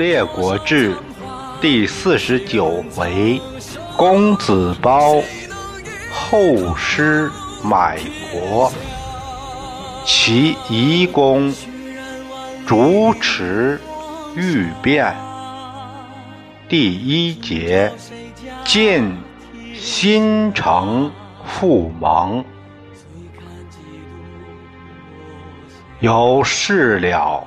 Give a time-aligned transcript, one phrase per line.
[0.00, 0.96] 列国志
[1.60, 3.38] 第四十九回，
[3.98, 5.20] 公子包
[6.10, 7.30] 后师
[7.62, 8.00] 买
[8.32, 8.72] 国，
[10.06, 11.54] 其夷公
[12.66, 13.78] 主持
[14.34, 15.14] 欲变。
[16.66, 17.92] 第一节，
[18.64, 19.14] 晋
[19.74, 21.12] 新城
[21.44, 22.42] 复盟，
[25.98, 27.46] 有事了。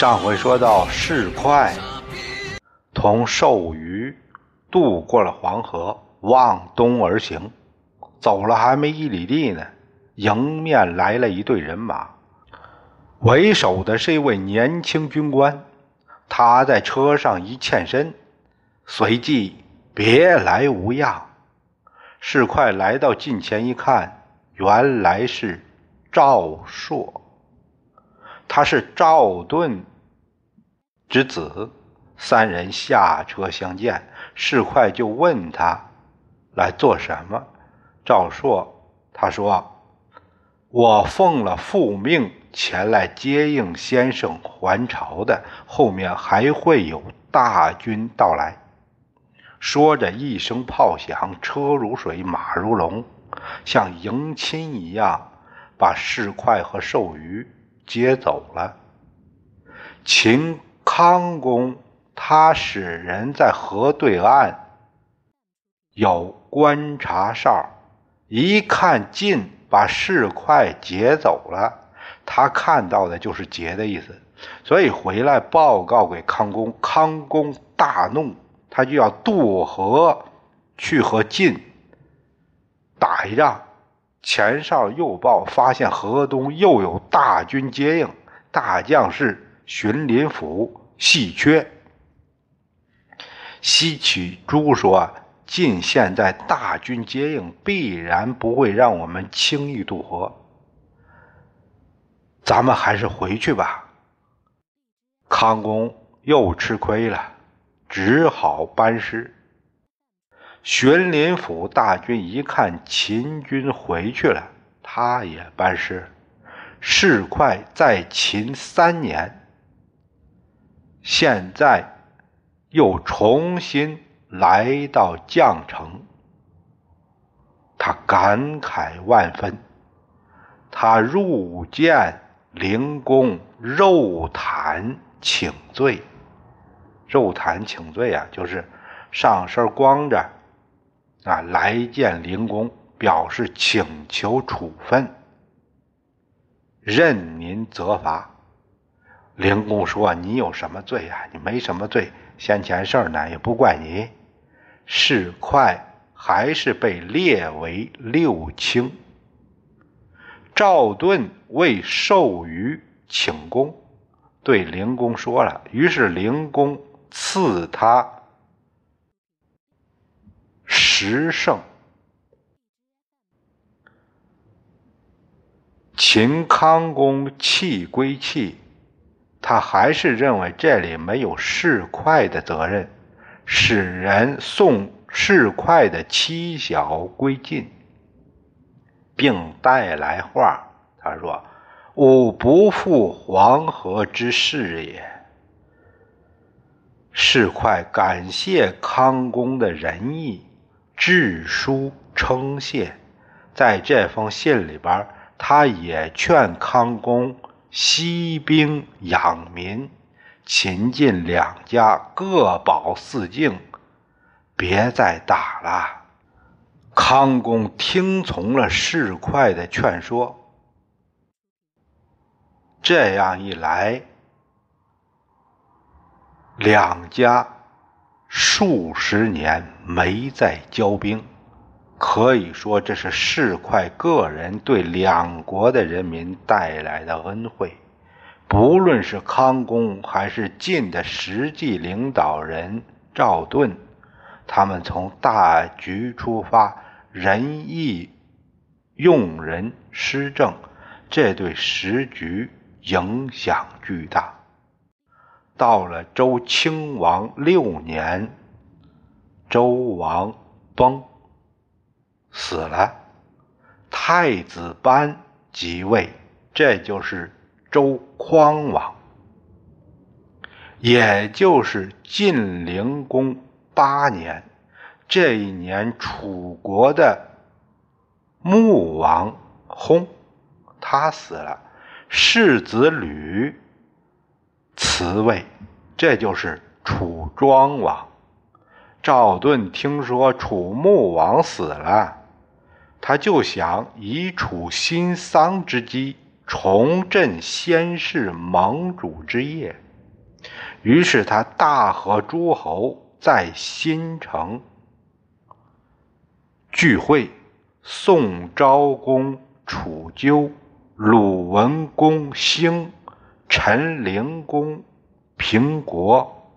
[0.00, 1.74] 上回说到，士快
[2.94, 4.16] 同寿瑜
[4.70, 7.50] 渡过了黄河，往东而行。
[8.18, 9.62] 走了还没一里地呢，
[10.14, 12.08] 迎面来了一队人马，
[13.18, 15.62] 为首的是一位年轻军官。
[16.30, 18.14] 他在车上一欠身，
[18.86, 19.54] 随即
[19.92, 21.26] 别来无恙。
[22.20, 24.22] 士快来到近前一看，
[24.54, 25.62] 原来是
[26.10, 27.20] 赵硕，
[28.48, 29.84] 他是赵盾。
[31.10, 31.68] 之子
[32.16, 35.86] 三人下车相见，市侩就问他
[36.54, 37.42] 来做什么。
[38.04, 39.82] 赵硕他说
[40.70, 48.56] ：“我奉了父命前来接应先生还朝的，后面还会有大军到来。”
[49.58, 53.04] 说着，一声炮响，车如水，马如龙，
[53.64, 55.32] 像迎亲一样，
[55.76, 57.44] 把市侩和寿余
[57.84, 58.76] 接走了。
[60.04, 60.60] 秦。
[60.92, 61.76] 康公
[62.16, 64.66] 他使人在河对岸
[65.94, 67.64] 有观察哨，
[68.26, 71.72] 一看晋把市侩劫走了，
[72.26, 74.20] 他看到的就是劫的意思，
[74.64, 76.74] 所以回来报告给康公。
[76.82, 78.34] 康公大怒，
[78.68, 80.24] 他就要渡河
[80.76, 81.56] 去和晋
[82.98, 83.62] 打一仗。
[84.22, 88.10] 前哨又报，发现河东又有大军接应，
[88.50, 90.78] 大将是荀林甫。
[91.00, 91.66] 稀缺。
[93.62, 95.10] 西岐朱说
[95.46, 100.44] ：“晋现在大军接应，必然不会让我们轻易渡河。
[102.44, 103.88] 咱们还是回去吧。”
[105.26, 107.32] 康公又吃亏了，
[107.88, 109.34] 只好班师。
[110.62, 114.50] 荀林甫大军一看秦军回去了，
[114.82, 116.06] 他也班师。
[116.78, 119.39] 事快在秦三年。
[121.02, 121.84] 现在
[122.68, 126.02] 又重新来到绛城，
[127.78, 129.58] 他感慨万分。
[130.70, 132.20] 他入见
[132.52, 136.02] 灵公，肉袒请罪。
[137.08, 138.64] 肉袒请罪啊，就是
[139.10, 140.30] 上身光着
[141.24, 145.12] 啊，来见灵公，表示请求处分，
[146.80, 148.30] 任您责罚。
[149.40, 151.18] 灵公说：“你有什么罪啊？
[151.32, 154.06] 你没什么罪，先前事儿呢也不怪你。
[154.84, 158.92] 事快还是被列为六卿。
[160.54, 163.74] 赵盾为授予请功，
[164.42, 165.62] 对灵公说了。
[165.72, 166.78] 于是灵公
[167.10, 168.06] 赐他
[170.66, 171.58] 十胜。
[175.96, 178.56] 秦康公弃归弃。”
[179.42, 182.88] 他还是认为这里没有市侩的责任，
[183.46, 187.70] 使人送市侩的妻小归晋，
[189.16, 190.66] 并带来话。
[190.98, 191.42] 他说
[191.96, 195.02] ：“吾不负黄河之誓也。”
[197.12, 200.46] 市侩感谢康公的仁义，
[200.96, 202.92] 致书称谢。
[203.52, 207.34] 在这封信里边，他也劝康公。
[207.70, 209.88] 息兵养民，
[210.44, 213.60] 秦晋两家各保四境，
[214.56, 216.02] 别再打了。
[216.92, 220.52] 康公听从了士快的劝说，
[222.82, 224.02] 这样一来，
[226.56, 227.46] 两家
[228.26, 231.24] 数十年没再交兵。
[232.00, 237.76] 可以说，这是世侩个人对两国的人民带来的恩惠。
[238.48, 242.82] 不论是康公还是晋的实际领导人
[243.14, 243.76] 赵盾，
[244.46, 246.74] 他们从大局出发，
[247.12, 248.08] 仁义
[248.94, 250.54] 用人施政，
[251.10, 252.50] 这对时局
[252.80, 254.36] 影响巨大。
[255.58, 258.30] 到了周清王六年，
[259.50, 260.34] 周王
[260.74, 261.04] 崩，
[262.32, 262.94] 死了，
[263.90, 265.20] 太子班
[265.52, 266.10] 即位，
[266.54, 267.32] 这就是
[267.70, 268.94] 周匡王，
[270.78, 273.36] 也就是晋灵公
[273.74, 274.42] 八年。
[275.08, 277.20] 这一年，楚国的
[278.40, 279.36] 穆王
[279.68, 280.06] 薨，
[280.80, 281.58] 他死了，
[282.08, 283.60] 世子吕。
[284.76, 285.44] 辞位，
[285.96, 288.06] 这就是楚庄王。
[289.02, 292.19] 赵盾听说楚穆王死了，
[293.00, 296.16] 他就想以楚新丧之机，
[296.46, 299.74] 重振先世盟主之业。
[300.82, 304.60] 于是他大和诸侯在新城
[306.72, 307.30] 聚会，
[307.82, 310.50] 宋昭公楚纠、
[310.96, 312.92] 鲁文公兴。
[313.52, 314.84] 陈灵公
[315.36, 316.52] 平国，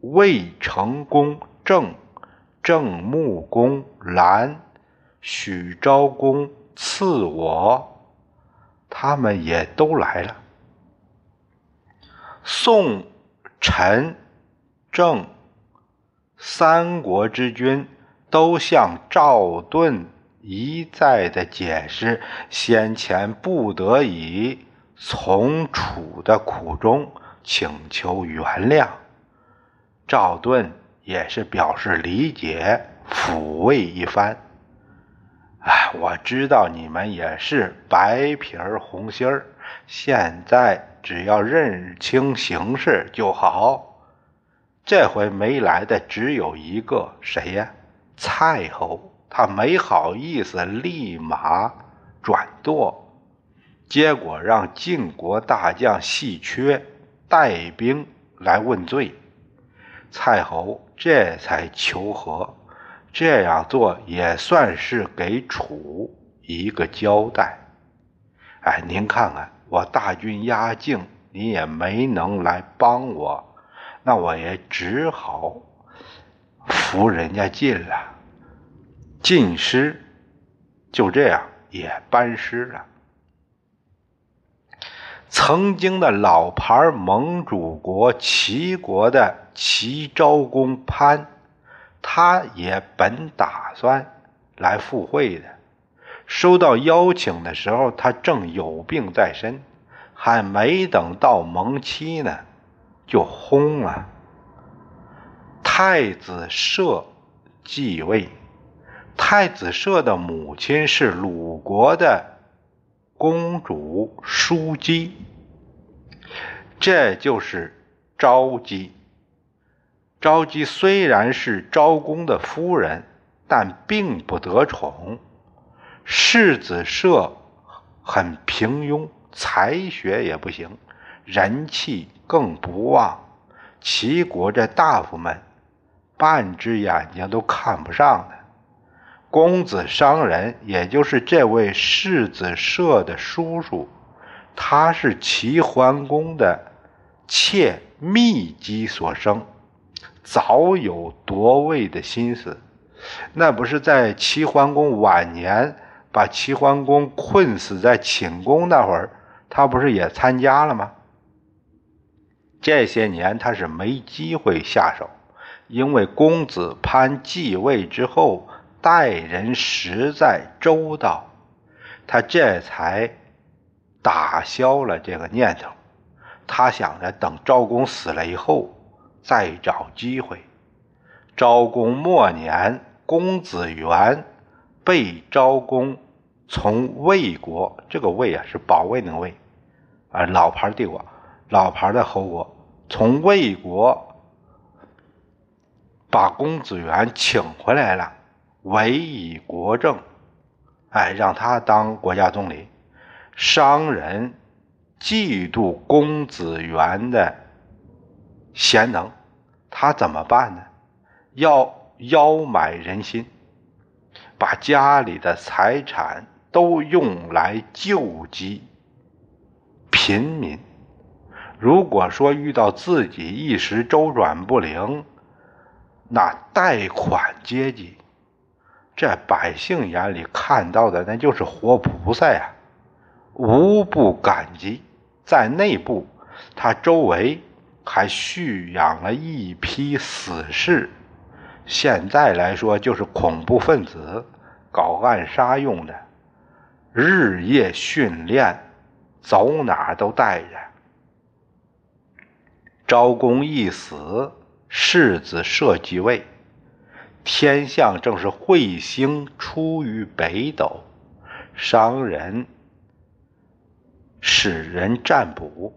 [0.00, 1.92] 魏成公郑，
[2.62, 4.58] 郑穆公兰，
[5.20, 8.02] 许昭公赐我，
[8.88, 10.36] 他们也都来了。
[12.44, 13.04] 宋、
[13.60, 14.16] 陈、
[14.90, 15.26] 郑
[16.36, 17.86] 三国之君
[18.30, 20.06] 都向赵盾
[20.40, 24.64] 一再的解释，先前不得已。
[25.00, 27.12] 从楚的苦衷
[27.44, 28.88] 请求原谅，
[30.08, 30.72] 赵盾
[31.04, 34.36] 也是表示理解，抚慰一番。
[35.94, 39.46] 我知道你们也是白皮儿红心儿，
[39.86, 43.84] 现在只要认清形势就好。
[44.84, 47.70] 这回没来的只有一个，谁呀？
[48.16, 51.72] 蔡侯，他没好意思立马
[52.22, 53.04] 转舵。
[53.88, 56.84] 结果让晋国大将细缺
[57.28, 58.06] 带兵
[58.38, 59.14] 来问罪，
[60.10, 62.54] 蔡侯这才求和。
[63.18, 67.58] 这样做也算是给楚一个交代。
[68.60, 73.56] 哎，您看看，我大军压境，你也没能来帮我，
[74.04, 75.60] 那我也只好
[76.68, 77.96] 服人家进了。
[79.20, 80.00] 晋师
[80.92, 82.84] 就这样也班师了。
[85.28, 91.26] 曾经的老牌盟主国齐国的齐昭公潘，
[92.10, 94.14] 他也本打算
[94.56, 95.44] 来赴会的。
[96.26, 99.60] 收到邀请的时候，他正有病在身，
[100.14, 102.38] 还没等到盟期呢，
[103.06, 104.06] 就轰了。
[105.62, 107.04] 太子社
[107.62, 108.30] 继位，
[109.14, 112.38] 太子社的母亲是鲁国的。
[113.18, 115.14] 公主舒姬，
[116.80, 117.78] 这就是
[118.16, 118.92] 昭姬。
[120.20, 123.04] 昭姬虽然是昭公的夫人，
[123.46, 125.18] 但并不得宠。
[126.04, 127.36] 世子社
[128.02, 130.76] 很平庸，才学也不行，
[131.24, 133.24] 人气更不旺。
[133.80, 135.40] 齐国这大夫们
[136.16, 138.36] 半只眼睛都看不上他。
[139.30, 143.88] 公子商人，也就是这位世子社的叔叔，
[144.56, 146.72] 他是齐桓公的
[147.28, 149.46] 妾密姬所生，
[150.30, 152.60] 早有夺位的心思。
[153.32, 155.76] 那不是在齐桓公晚年
[156.12, 159.10] 把齐桓公困死在寝宫那会儿，
[159.48, 160.92] 他不是也参加了吗？
[162.60, 165.08] 这些年他是没机会下手，
[165.68, 168.48] 因为公子潘继位之后。
[168.80, 171.24] 待人实在周到，
[172.06, 173.10] 他这才
[174.00, 175.68] 打消了这个念头。
[176.46, 178.72] 他想着等昭公死了以后
[179.28, 180.40] 再找机会。
[181.36, 184.24] 昭公末年，公子元
[184.82, 185.98] 被昭公
[186.48, 189.34] 从魏国，这个魏啊是保卫那个魏
[190.10, 191.04] 啊，老牌帝国，
[191.50, 192.56] 老牌的侯国，
[192.88, 194.16] 从魏国
[196.10, 198.14] 把公子元请回来了。
[198.62, 199.98] 委以国政，
[200.88, 202.66] 哎，让他当国家总理。
[203.36, 204.32] 商人
[204.98, 207.36] 嫉妒公子元的
[208.54, 209.12] 贤能，
[209.80, 210.62] 他怎么办呢？
[211.34, 213.26] 要邀买人心，
[214.36, 218.64] 把家里的财产都用来救济
[219.88, 220.58] 贫民，
[221.60, 225.04] 如果说遇到自己一时周转不灵，
[226.08, 227.98] 那贷款阶级，
[228.96, 232.50] 这百姓眼里看到的那就是活菩萨呀，
[233.34, 234.82] 无不感激。
[235.24, 236.04] 在内部，
[236.56, 237.40] 他周围
[237.90, 240.90] 还蓄养了一批死士，
[241.64, 244.26] 现在来说就是恐怖分子，
[244.70, 245.94] 搞暗杀用的，
[246.92, 248.58] 日夜训练，
[249.22, 250.48] 走哪都带着。
[252.86, 254.32] 昭公一死。
[254.70, 256.26] 世子社继位，
[257.24, 260.84] 天象正是彗星出于北斗，
[261.54, 262.46] 商人
[264.20, 265.74] 使人占卜，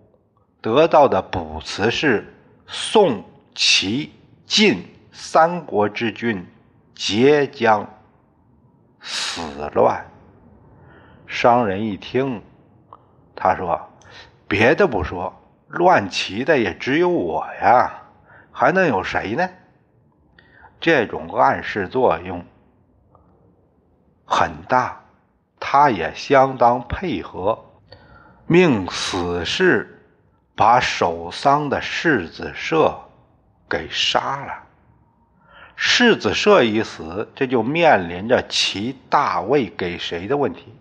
[0.62, 2.32] 得到的卜辞是
[2.68, 3.25] 宋、
[3.56, 4.13] 齐、
[4.46, 6.46] 晋三国之君
[6.94, 7.89] 皆将
[9.00, 9.41] 死
[9.74, 10.06] 乱。
[11.25, 12.44] 商人一听，
[13.36, 13.89] 他说
[14.48, 15.34] ：“别的不说，
[15.68, 17.98] 乱齐的也只有我呀。”
[18.53, 19.50] 还能有谁呢？
[20.80, 22.46] 这种暗示作用
[24.25, 25.01] 很大，
[25.60, 27.58] 他也相当配合，
[28.46, 30.00] 命死士
[30.55, 32.93] 把守丧的世子社
[33.70, 34.53] 给杀了。
[35.75, 40.75] 世子社一死，这就面临着齐大位给谁的问题。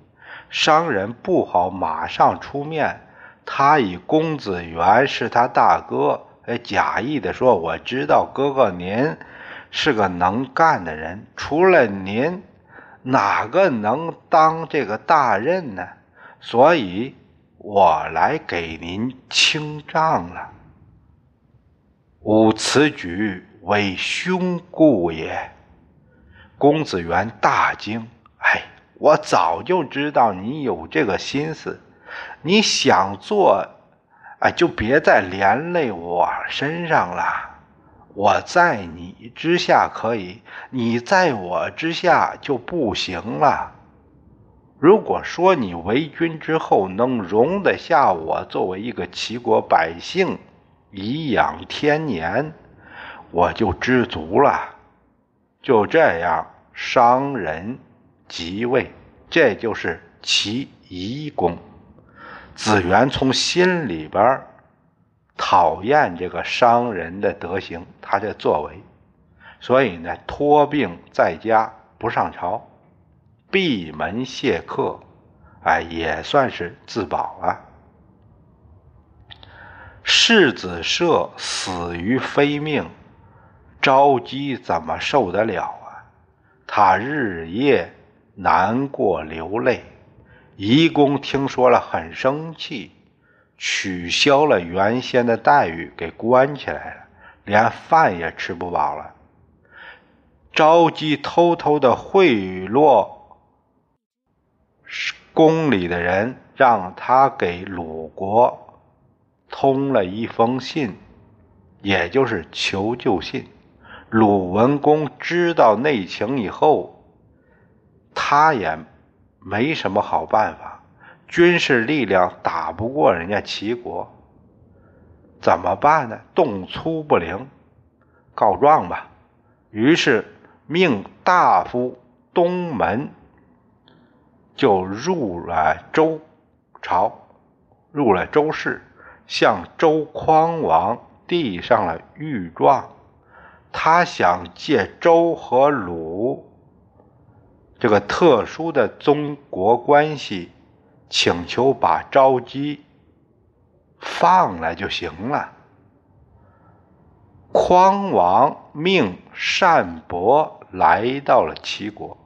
[0.51, 3.01] 商人不好马上出面，
[3.47, 6.27] 他以公子元是他大哥。
[6.65, 9.17] 假意的说：“我知道哥哥您
[9.71, 12.43] 是个能干的人，除了您，
[13.03, 15.87] 哪个能当这个大任呢？
[16.41, 17.15] 所以
[17.63, 20.51] 我来给您清账了。
[22.21, 25.51] 吾此举为兄故也。”
[26.57, 28.09] 公子元大惊
[28.41, 28.63] ：“哎，
[28.95, 31.79] 我早就知道你有这个心思，
[32.41, 33.67] 你想做。”
[34.41, 37.61] 哎，就别再连累我身上了。
[38.15, 40.41] 我在你之下可以，
[40.71, 43.71] 你在我之下就不行了。
[44.81, 50.39] 如果说你为君之后能容得下我作为一个齐国百姓
[50.91, 52.55] 颐养天年，
[53.31, 54.71] 我就知足了。
[55.61, 57.79] 就这样，商人
[58.27, 58.91] 即位，
[59.29, 61.59] 这就是齐夷公。
[62.55, 64.41] 子元从心里边
[65.37, 68.83] 讨厌这个商人的德行，他的作为，
[69.61, 72.67] 所以呢，托病在家不上朝，
[73.51, 75.01] 闭门谢客，
[75.65, 77.61] 哎，也算是自保啊。
[80.03, 82.89] 世子社死于非命，
[83.83, 86.07] 昭姬怎么受得了啊？
[86.67, 87.93] 他日夜
[88.35, 89.85] 难过流泪。
[90.57, 92.93] 夷公听说了，很生气，
[93.59, 97.01] 取消了原先的待遇，给关起来了，
[97.45, 99.15] 连饭也吃不饱了。
[100.53, 103.09] 召姬偷偷的贿赂
[105.33, 108.83] 宫里的人，让他给鲁国
[109.49, 110.97] 通了一封信，
[111.83, 113.47] 也就是求救信。
[114.09, 117.05] 鲁文公知道内情以后，
[118.15, 118.79] 他也。
[119.43, 120.83] 没什么好办法，
[121.27, 124.13] 军事力量打不过人家齐国，
[125.41, 126.21] 怎么办呢？
[126.35, 127.49] 动粗不灵，
[128.35, 129.09] 告状吧。
[129.71, 130.27] 于是
[130.67, 131.97] 命大夫
[132.35, 133.09] 东门
[134.61, 136.21] 就入了周
[136.83, 137.11] 朝，
[137.93, 138.83] 入了周氏，
[139.27, 142.91] 向周匡王递上了御状，
[143.73, 146.53] 他想借周和鲁。
[147.79, 150.53] 这个特殊的宗国关系，
[151.09, 152.85] 请求把昭姬
[153.99, 155.53] 放了就行了。
[157.51, 159.17] 匡王命
[159.59, 162.19] 单伯来到了齐国，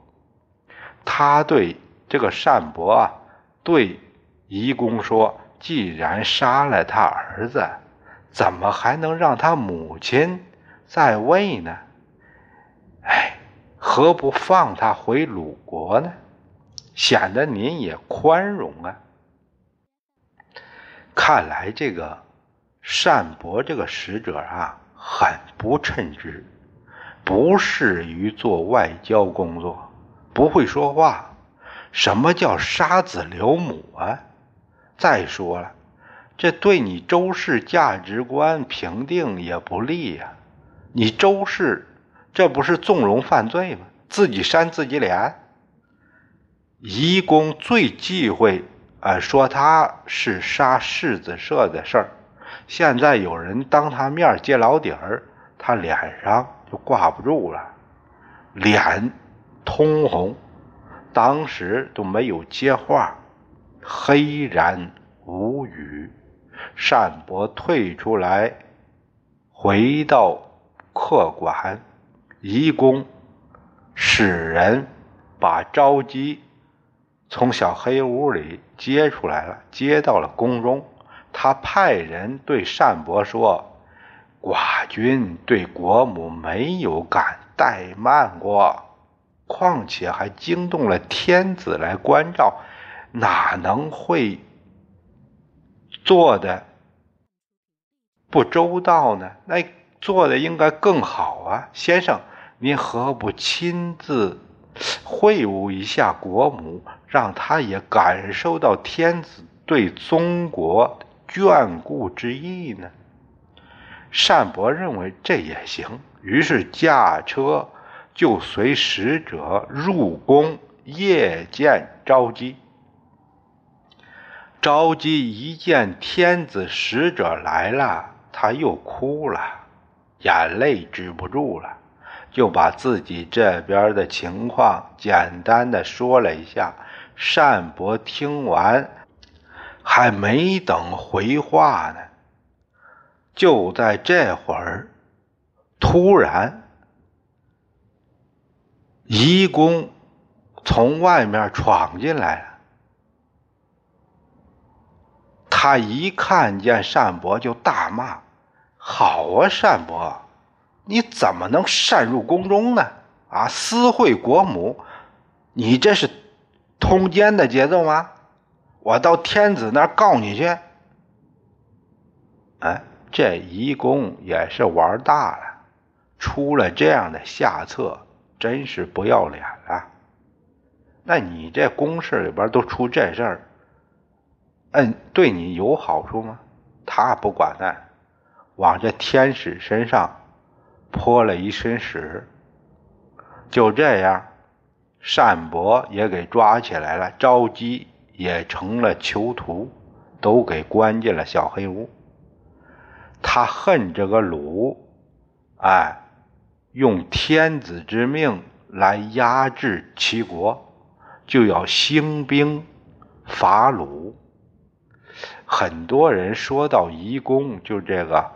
[1.05, 1.77] 他对
[2.07, 3.11] 这个单伯啊，
[3.63, 3.99] 对
[4.47, 7.67] 夷公说：“既然杀了他儿子，
[8.31, 10.43] 怎么还能让他母亲
[10.85, 11.77] 在位呢？”
[13.03, 13.31] 哎。
[13.87, 16.11] 何不放他回鲁国呢？
[16.95, 18.97] 显得您也宽容啊。
[21.13, 22.17] 看来这个
[23.03, 26.43] 单伯这个使者啊，很不称职，
[27.23, 29.91] 不适于做外交工作，
[30.33, 31.34] 不会说话。
[31.95, 34.19] 什么叫杀子留母啊？
[34.97, 35.71] 再说了，
[36.37, 40.33] 这对你周氏价值观评定也不利呀。
[40.91, 41.87] 你周氏。
[42.33, 43.85] 这不是纵容犯罪吗？
[44.09, 45.35] 自己扇自己脸。
[46.81, 48.65] 夷公最忌讳，
[48.99, 52.09] 呃，说他是杀世子社的事儿，
[52.67, 55.23] 现在有人当他面揭老底儿，
[55.57, 57.65] 他脸上就挂不住了，
[58.53, 59.13] 脸
[59.63, 60.35] 通红，
[61.15, 63.15] 当时都没有接话，
[63.81, 64.91] 黑然
[65.25, 66.11] 无语。
[66.75, 68.53] 单伯退出来，
[69.49, 70.41] 回到
[70.91, 71.79] 客馆，
[72.41, 73.05] 移公
[73.93, 74.87] 使人
[75.39, 76.41] 把赵姬
[77.29, 80.85] 从小黑屋里接出来了，接到了宫中。
[81.31, 83.79] 他派人对单伯说
[84.43, 88.84] ：“寡君对国母没有敢怠慢过，
[89.47, 92.61] 况且还惊动了天子来关照，
[93.11, 94.39] 哪能会
[96.03, 96.65] 做的
[98.29, 99.31] 不周到呢？
[99.45, 99.63] 那
[100.01, 101.69] 做的应该更好啊！
[101.73, 102.19] 先生，
[102.59, 104.39] 您何不亲自
[105.03, 112.89] 会晤一下国母，让她也感受到天子对中国？”眷顾之意呢？
[114.27, 117.67] 单伯认为这也行，于是驾车
[118.15, 122.55] 就随使者入宫夜见昭姬。
[124.59, 129.39] 昭姬一见天子使者来了，她又哭了，
[130.21, 131.77] 眼泪止不住了，
[132.31, 136.73] 就把自己这边的情况简单的说了一下。
[137.35, 138.89] 单伯听完。
[139.87, 141.99] 还没等回话呢，
[143.35, 144.87] 就在这会儿，
[145.79, 146.63] 突然，
[149.05, 149.89] 义公
[150.63, 152.45] 从外面闯进来了。
[155.49, 158.19] 他一看见单伯，就大骂
[158.77, 160.21] ：“好啊，单伯，
[160.83, 162.85] 你怎么能擅入宫中呢？
[163.29, 164.79] 啊，私会国母，
[165.53, 166.09] 你这是
[166.79, 168.11] 通奸的节奏吗？”
[168.81, 170.55] 我到天子那儿告你去！
[172.59, 175.43] 哎，这一公也是玩大了，
[176.19, 178.04] 出了这样的下策，
[178.45, 179.83] 真是不要脸了。
[181.03, 183.41] 那你这公事里边都出这事儿，
[184.73, 186.39] 嗯，对你有好处吗？
[186.85, 187.75] 他不管那，
[188.57, 190.15] 往这天使身上
[190.91, 192.27] 泼了一身屎。
[193.49, 194.23] 就这样，
[195.15, 197.87] 单伯也给抓起来了，着急。
[198.17, 199.69] 也成了囚徒，
[200.21, 201.89] 都给关进了小黑屋。
[203.21, 204.77] 他恨这个鲁，
[205.57, 205.97] 哎，
[206.75, 210.73] 用天子之命来压制齐国，
[211.25, 212.65] 就要兴兵
[213.23, 214.13] 伐鲁。
[215.45, 218.29] 很多人说到夷公，就这个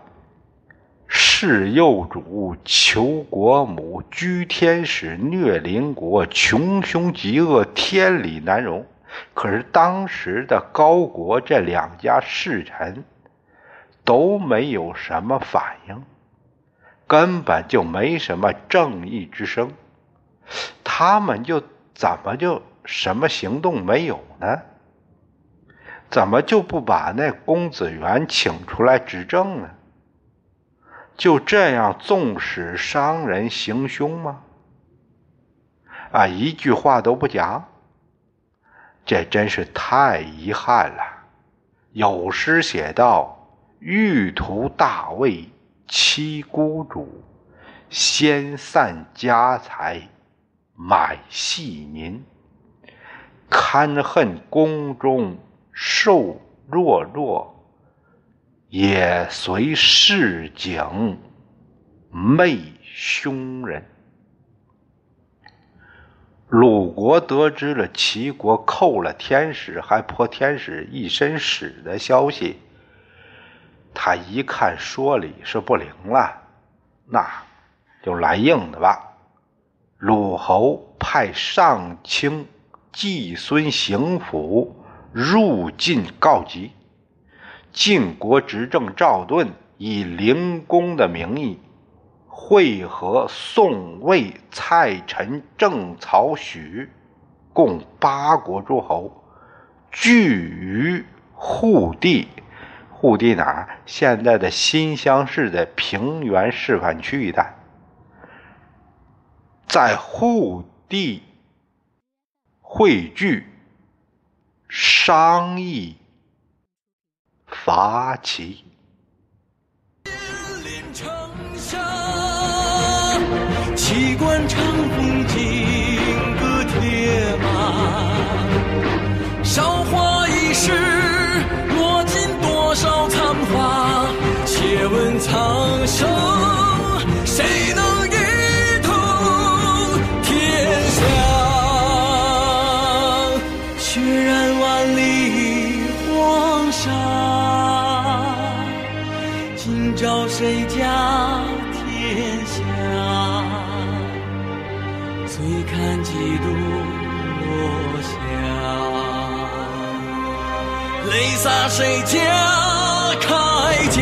[1.09, 8.87] 弑幼主、求国母、居天使、虐邻国，穷凶极恶，天理难容。
[9.33, 13.03] 可是当时的高国这两家侍臣
[14.05, 16.01] 都没有什么反应，
[17.09, 19.71] 根本就没什么正义之声，
[20.83, 21.63] 他们就
[21.95, 24.59] 怎么就什么行动没有呢？
[26.11, 29.71] 怎么就不把那公子元请出来执政呢？
[31.17, 34.43] 就这样纵使伤人行凶吗？
[36.11, 37.67] 啊，一句话都不讲。
[39.03, 41.03] 这真是太遗憾了。
[41.91, 45.49] 有诗写道：“欲图大位
[45.89, 47.23] 欺孤主，
[47.89, 50.07] 先散家财
[50.75, 52.23] 买细民。
[53.49, 55.39] 堪恨宫中
[55.71, 57.65] 受弱弱，
[58.67, 61.17] 也随市井
[62.11, 63.83] 媚凶人。”
[66.49, 72.57] 鲁国得知了齐国扣了天使，还泼天使一身屎的消息，
[73.93, 76.41] 他一看说理是不灵了，
[77.05, 77.27] 那
[78.01, 79.17] 就来硬的吧。
[79.97, 82.47] 鲁侯派上卿
[82.91, 86.71] 季孙行府入晋告急，
[87.73, 91.59] 晋国执政赵盾以灵公的名义。
[92.27, 96.89] 会合宋、魏、蔡、陈、郑、曹、许，
[97.51, 99.23] 共八国诸侯，
[99.91, 102.29] 聚于护地。
[102.99, 103.79] 护地哪儿？
[103.85, 107.55] 现在的新乡市的平原示范区一带，
[109.65, 111.23] 在护地
[112.59, 113.47] 汇聚，
[114.67, 115.95] 商议
[117.47, 118.65] 伐齐。
[123.77, 125.78] 习惯长风金
[150.39, 150.79] 谁家
[151.73, 152.55] 天下？
[155.27, 155.35] 醉
[155.69, 156.45] 看几度
[157.43, 157.51] 落
[158.01, 158.09] 霞，
[161.11, 162.15] 泪洒谁家
[163.19, 163.27] 铠
[163.89, 163.99] 甲？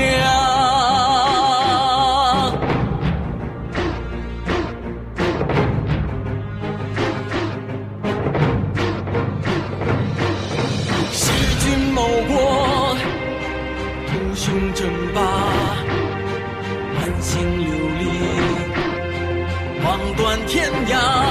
[20.47, 21.26] 天涯。